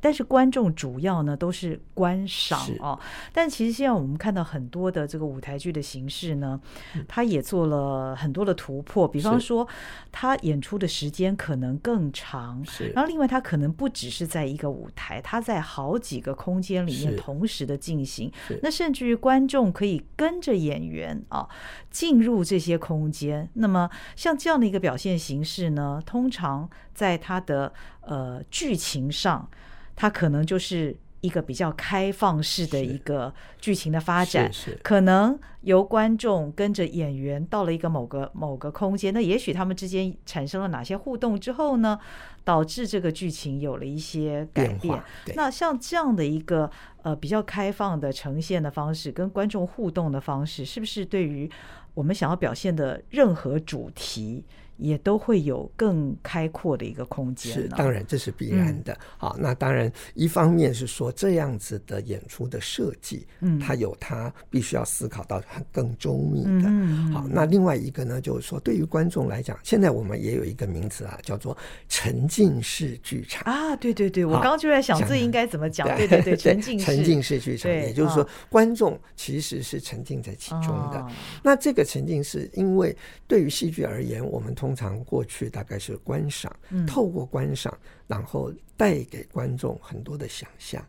[0.00, 2.98] 但是观众主要呢都是观赏哦。
[3.32, 6.60] 但其实现在我们看到很多的这个舞台剧的形式呢，
[7.06, 9.06] 他也做了很多的突破。
[9.06, 9.66] 比方说，
[10.10, 12.88] 他演出的时间可能更长，是。
[12.88, 18.32] 然后另外，他可能不只是在一个舞台，他在好几个空间里面同时的进行。
[18.62, 21.46] 那甚至于观众可以跟着演员啊
[21.90, 23.48] 进入这些空间。
[23.52, 29.48] 那么像这样的一个表现形式呢，通常在它的呃剧情上，
[29.94, 34.50] 它可能就是一个比较开放式的一个剧情的发展。
[34.82, 41.98] 可能由观众跟着演员到了一个某个某个空间，那也许他们之间产生了哪些互动之后呢，
[42.44, 45.02] 导致这个剧情有了一些改变。
[45.34, 46.70] 那像这样的一个。
[47.04, 51.50] 呃，比较开放的呈现的方式，跟观众互动的方式，是不是对于
[51.94, 54.44] 我们想要表现的任何主题？
[54.82, 57.52] 也都会有更开阔的一个空间。
[57.52, 58.98] 是，当然这是必然的。
[59.16, 66.68] 好，那当然一方面是说这样子的演出的设计，嗯，它有它必须要思考到很更周密的。
[67.12, 71.56] 好，那另外一个呢，就是说对于观众来讲，现在我们也有一个名词啊，叫做
[71.88, 73.76] 沉浸式剧场啊。
[73.76, 75.86] 对对对，我刚刚就在想这应该怎么讲。
[75.96, 81.06] 对对对，沉浸沉浸式剧场，也就是说观众其实是沉浸在其中的。
[81.42, 86.50] 那这个沉浸式，因为对于戏剧而言，我们通通常过去大概是观赏，
[86.86, 87.76] 透过观赏，
[88.06, 90.82] 然后带给观众很多的想象，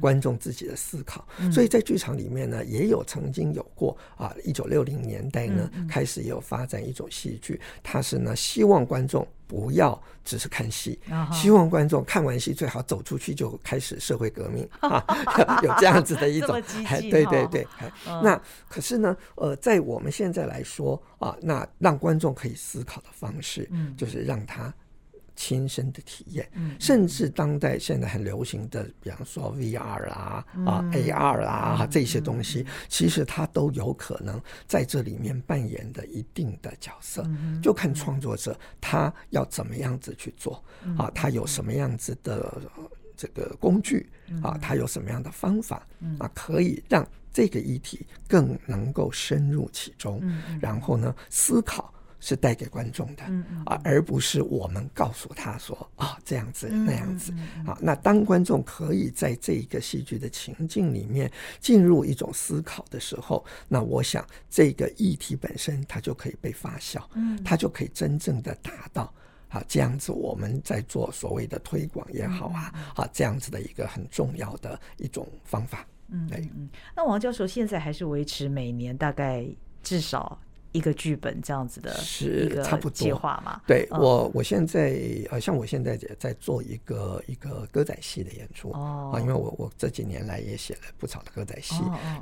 [0.00, 1.26] 观众自己的思考。
[1.50, 10.98] 所以在剧场里面呢，也有曾经有过啊，一九六零年代呢，开始也有发展一种戏剧，它是呢希望观众不要只是看戏，
[11.32, 15.02] 希望观众看完戏最好走出去就开始社会革命 啊，
[15.64, 16.62] 有这样子的一种，
[17.10, 17.66] 对对对。
[18.22, 23.30] 那可是呢，呃，在我们现在来说啊，那让观众可以思考的方。
[23.30, 24.74] 方式，嗯，就是让他
[25.36, 37.24] 亲身的体验，嗯，甚至当代现在很流行的，比方说 VR 啦，啊 AR 啦，这些东西，其实它都有可能在这里面扮演的一定的角色，
[37.62, 40.62] 就看创作者他要怎么样子去做，
[40.98, 42.60] 啊，他有什么样子的
[43.16, 44.08] 这个工具，
[44.42, 45.86] 啊，他有什么样的方法，
[46.18, 50.22] 啊，可以让这个议题更能够深入其中，
[50.60, 51.92] 然后呢，思考。
[52.20, 53.24] 是带给观众的，
[53.64, 57.32] 啊，而不是我们告诉他说啊这样子那样子
[57.66, 57.76] 啊。
[57.80, 69.12] 那当观众可以在这一个戏剧的情境里面进入一种思考的时候，那我想这个议题本身它就可以被发酵，嗯，它就可以真正的达到
[69.48, 75.86] 啊这样子我们在做所谓的推广也好啊，啊这样子的一个很重要的一种方法。
[76.08, 76.68] 嗯，对，嗯。
[76.94, 79.46] 那王教授现在还是维持每年大概
[79.82, 80.38] 至少。
[80.72, 82.90] 一个剧本这样子的是差不多。
[82.90, 83.60] 计划嘛？
[83.66, 84.98] 对我，我现在
[85.30, 88.70] 呃，像我现在也在做一个一个歌仔戏的演出。
[88.70, 91.74] 哦，啊，因为我我这几年来也写了不少的歌仔戏，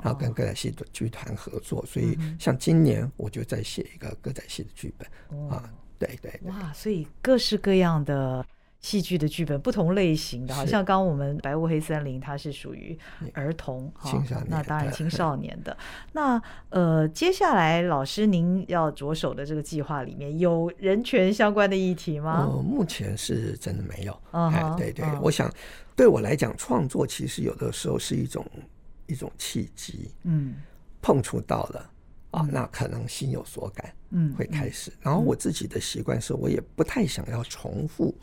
[0.03, 5.07] 然后跟歌仔戏的剧团合作，所以像今年我就在写一个歌仔戏的剧本。
[5.49, 8.45] 啊，对对，哇，所以各式各样的。
[8.81, 12.97] 戏剧的剧本不同类型的，好像刚刚我们《白雾黑森林》它是属于
[13.33, 15.77] 儿童青少年，那当然青少年的。
[16.13, 22.47] 那呃，接下来老师您要着手的这个计划里面有人权相关的议题吗？
[22.49, 24.17] 呃，目前是真的没有。
[24.31, 25.53] 哎，对对，我想
[25.93, 28.45] 对我来讲，创作其实有的时候是一种
[29.07, 30.55] 一种契机，嗯，
[31.01, 31.91] 碰触到了
[32.31, 34.89] 啊，那可能心有所感，嗯，会开始。
[35.01, 38.15] 然后我自己的习惯是，我也不太想要重复。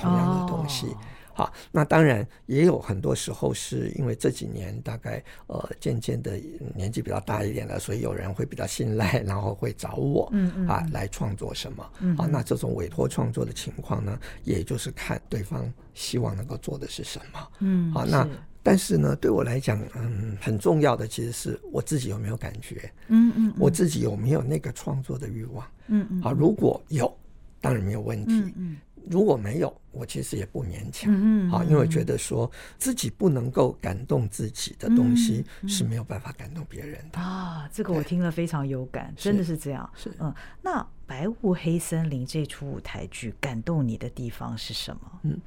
[0.00, 0.86] 同样的东西，
[1.34, 6.38] 好，那当然也有很多时候是因为这几年大概呃渐渐的
[6.74, 11.82] 年纪比较大一点了，所以有人会比较信赖，然后会找我，嗯嗯啊来创作什么，
[12.18, 18.28] 啊那这种委托创作的情况呢，也就是看对方希望能够做的是什么，嗯，好，那
[18.62, 27.10] 但是呢对我来讲，嗯很重要的其实是我自己有没有感觉，嗯嗯，我自己有没有那个创作的欲望，嗯嗯，啊如果有。
[27.62, 28.32] 当然没有问题。
[28.56, 37.18] 嗯如果没有，我其实也不勉强，嗯好，因为我觉得说自己不能够感动自己的东西是没有办法感动别人的。
[37.18, 39.88] 啊，这个我听了非常有感，真的是这样。
[39.96, 45.20] 是嗯，那《白雾黑森林》这出舞台剧感动你的地方是什么？
[45.22, 45.40] 嗯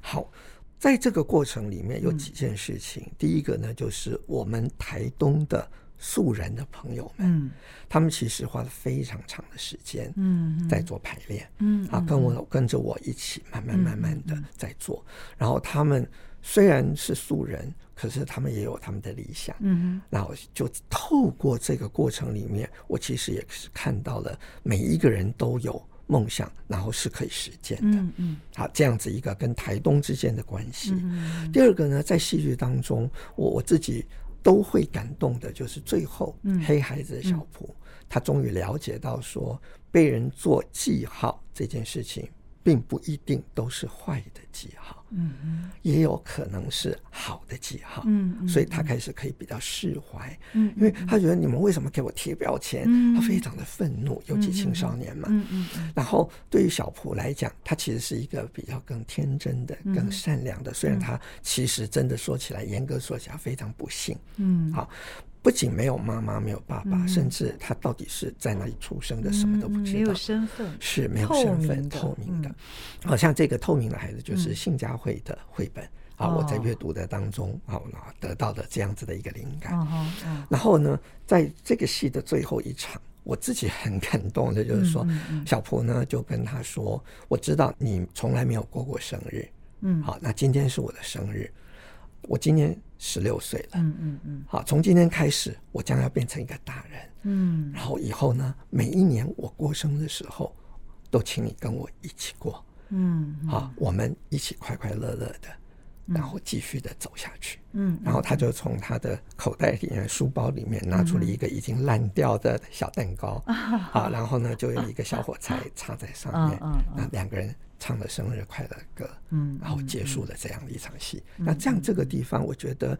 [0.00, 0.30] 好，
[0.78, 3.10] 在这个过程里面有几件事情。
[3.18, 7.50] 第一个呢，就是我们台东的素人的朋友们，嗯
[7.88, 15.04] 他们其实花了非常长的时间，嗯在做排练，嗯啊，跟我跟着我一起慢慢慢慢的在做。
[15.36, 16.08] 然后他们
[16.40, 19.54] 虽然是素人，可是他们也有他们的理想。
[19.58, 27.98] 嗯那我就透过这个过程里面，我其实也是看到了每一个人都有梦想，然后是可以实践的。
[27.98, 30.92] 嗯嗯好，这样子一个跟台东之间的关系。
[30.92, 34.06] 嗯第二个呢，在戏剧当中，我我自己
[34.42, 36.60] 都会感动的，就是最后嗯。
[36.64, 37.74] 黑孩子的小普，
[38.08, 39.60] 他终于了解到说，
[39.90, 42.28] 被人做记号这件事情，
[42.68, 45.02] 并不一定都是坏的记号。
[45.10, 52.84] 嗯也有可能是好的记号，嗯所以他开始可以比较释怀，嗯因为他觉得你们为什么给我贴标签？
[52.86, 55.28] 嗯他非常的愤怒，尤其青少年嘛。
[55.30, 64.14] 嗯嗯然后对于小普来讲，他其实是一个比较更天真的、嗯更善良的，虽然他其实真的说起来，严格说起来非常不幸。
[64.36, 64.90] 嗯，好，
[65.42, 67.08] 不仅没有妈妈，没有爸爸，嗯。
[67.08, 70.14] 甚至他到底是在哪里出生的，什么都不知道没有。
[70.14, 72.54] 身份，是没有身份透明的嗯，
[73.08, 75.84] 好像这个透明的孩子就是信佳慧的绘本
[76.16, 77.80] 啊，哦我在阅读的当中啊，
[78.18, 79.78] 得到的这样子的一个灵感。
[80.48, 85.06] 然后呢，在这个戏的最后一场，我自己很感动的，就是说
[85.46, 89.48] 小蒲呢就跟他说：“我知道你从来没有过过生日，
[89.80, 90.02] 嗯。
[90.02, 91.50] 好，那今天是我的生日，
[92.28, 94.44] 我今年十六岁了，嗯嗯嗯。
[94.46, 97.72] 好，从今天开始，我将要变成一个大人。”嗯。
[97.74, 100.54] 然后以后呢，每一年我过生日的时候，
[101.10, 105.48] 都请你跟我一起过，嗯好，我们一起快快乐乐的，
[106.08, 107.58] 然后继续的走下去。
[107.72, 121.22] 嗯然后他就从他的口袋里面、书包里面拿出了一个已经烂掉的小蛋糕， 啊，然后呢，就有一个小火柴插在上面嗯嗯，那两个人唱了生日快乐歌，嗯然后结束了这样的一场戏。
[121.36, 122.98] 那这样这个地方，我觉得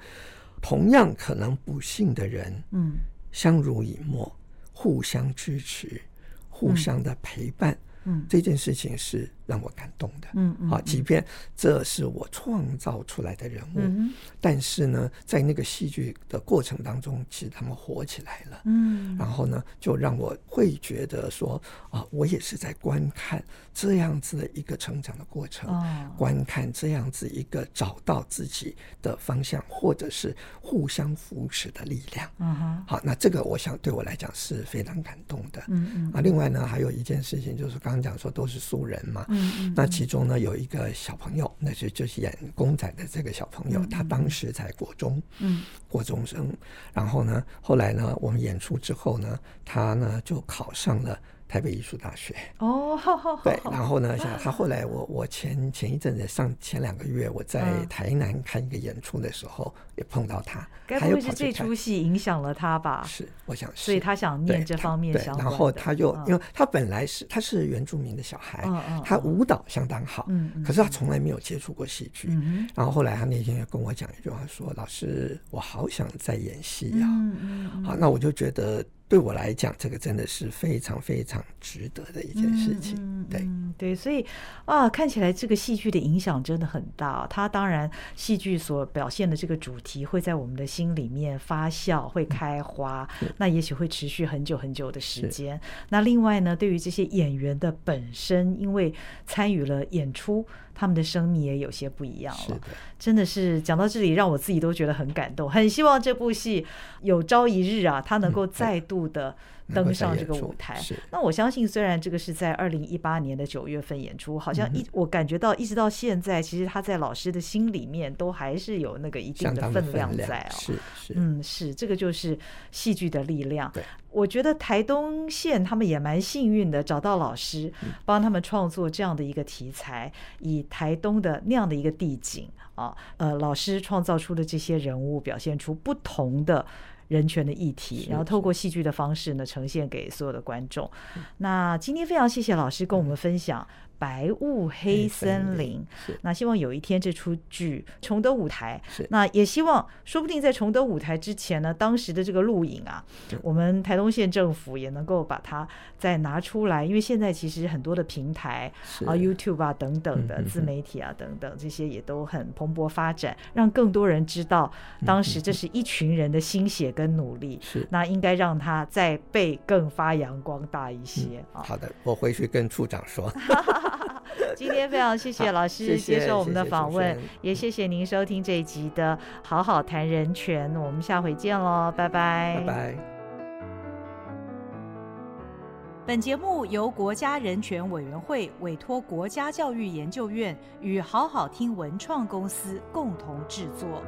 [0.60, 2.92] 同样可能不幸的人，嗯。
[3.30, 4.34] 相濡以沫，
[4.72, 6.00] 互相支持，
[6.48, 8.24] 互相的陪伴，嗯。
[8.26, 10.28] 这件事情是让我感动的。
[10.34, 11.24] 嗯嗯好，即便
[11.56, 18.60] 这是我创造出来的人物，嗯但是呢，在那个戏剧的过程当中，其实他们火起来了。
[18.66, 23.42] 嗯然后呢，就让我会觉得说啊，我也是在观看
[23.72, 32.30] 这样子的一个成长的过程，哦观看这样子一个找到自己的方向，或者是互相扶持的力量。
[32.38, 35.62] 嗯哼好，那这个我想对我来讲是非常感动的。
[35.68, 45.62] 嗯嗯啊，另外呢，还有一件事情就是刚刚讲说都是素人嘛，嗯嗯那其中呢有一个小朋友，那是就是演公仔的这个小朋友，他当时才国中，嗯。
[45.90, 46.52] 国中生，
[46.92, 51.18] 然后呢，后来呢，我们演出之后呢，他呢就考上了
[51.48, 52.34] 台北艺术大学。
[52.58, 63.04] 哦好好好对，然后呢，像他后来我我前前一阵子上前两个月我在嗯台南看一个演出的时候，也碰到他，该不会是这出戏影响了他吧？
[63.06, 65.50] 是，我想是，所以他想念这方面对相关的。
[65.50, 66.24] 然后他就嗯。
[66.28, 68.68] 因为他本来是他是原住民的小孩
[69.04, 70.28] 他舞蹈相当好
[70.64, 72.28] 可是他从来没有接触过戏剧。
[72.30, 77.36] 嗯然后后来他那天就跟我讲一句话说：“老师，我好想再演戏呀、嗯
[77.74, 77.84] 嗯。
[77.84, 82.96] 好，那我就觉得对我来讲，这个真的是非常非常值得的一件事情。
[82.98, 84.24] 嗯对，嗯对，所以
[84.66, 87.26] 啊，看起来这个戏剧的影响真的很大。
[87.28, 95.58] 它当然戏剧所表现的这个主题会在我们的心里面发酵，会开花，那也许会持续很久很久的时间。
[95.88, 98.92] 那另外呢，对于这些演员的本身，因为
[99.26, 100.46] 参与了演出，
[100.78, 102.54] 他们的生命也有些不一样了。
[102.54, 102.60] 的，
[103.00, 106.64] 真的是讲到这里，让我自己都觉得很感动，很希望这部戏
[107.02, 109.34] 有朝一日啊，它能够再度的
[109.74, 110.80] 登上这个舞台。
[111.10, 120.56] 那我相信，虽然这个是在二零一八年的九月份演出，好嗯像一、我感觉到一直到现在，其实他在老师的心里面都还是有那个一定的分量在哦。
[120.58, 122.38] 是是，嗯，是这个就是
[122.70, 123.70] 戏剧的力量。
[123.72, 130.10] 对，我觉得台东县他们也蛮幸运的，找到老师嗯帮他们创作这样的一个题材，
[130.40, 136.64] 以台东的那样的一个地景啊，呃，老师创造出的这些人物，表现出不同的。
[137.08, 140.88] 人权的议题，然后透过戏剧的方式呢，呈现给所有的观众。
[141.38, 143.60] 那今天非常谢谢老师跟我们分享
[143.98, 145.84] 《白雾黑森林》。
[146.22, 148.80] 那希望有一天这出剧重得舞台，
[149.10, 153.04] 那也希望说不定在重得舞台之前呢，当时的这个录影啊，
[153.42, 155.66] 我们台东县政府也能够把它
[155.98, 158.72] 再拿出来，因为现在其实很多的平台
[159.04, 164.70] 啊，YouTube 啊等等的自媒体啊等等这些也都很蓬勃发展，让更多人知道
[165.04, 167.58] 当时这是一群人的心血跟努力。
[167.60, 171.62] 是，那应该让它再被更发扬光大一些啊。
[171.62, 173.32] 好的，我回去跟处长说。
[174.56, 182.56] 今天非常谢谢老师接受我们的访问，也谢谢您收听这一集的《好好谈人权》，我们下回见喽，拜拜。
[182.58, 182.94] 拜拜。
[186.06, 194.02] 本节目由国家人权委员会委托国家教育研究院与好好听文创公司共同制作。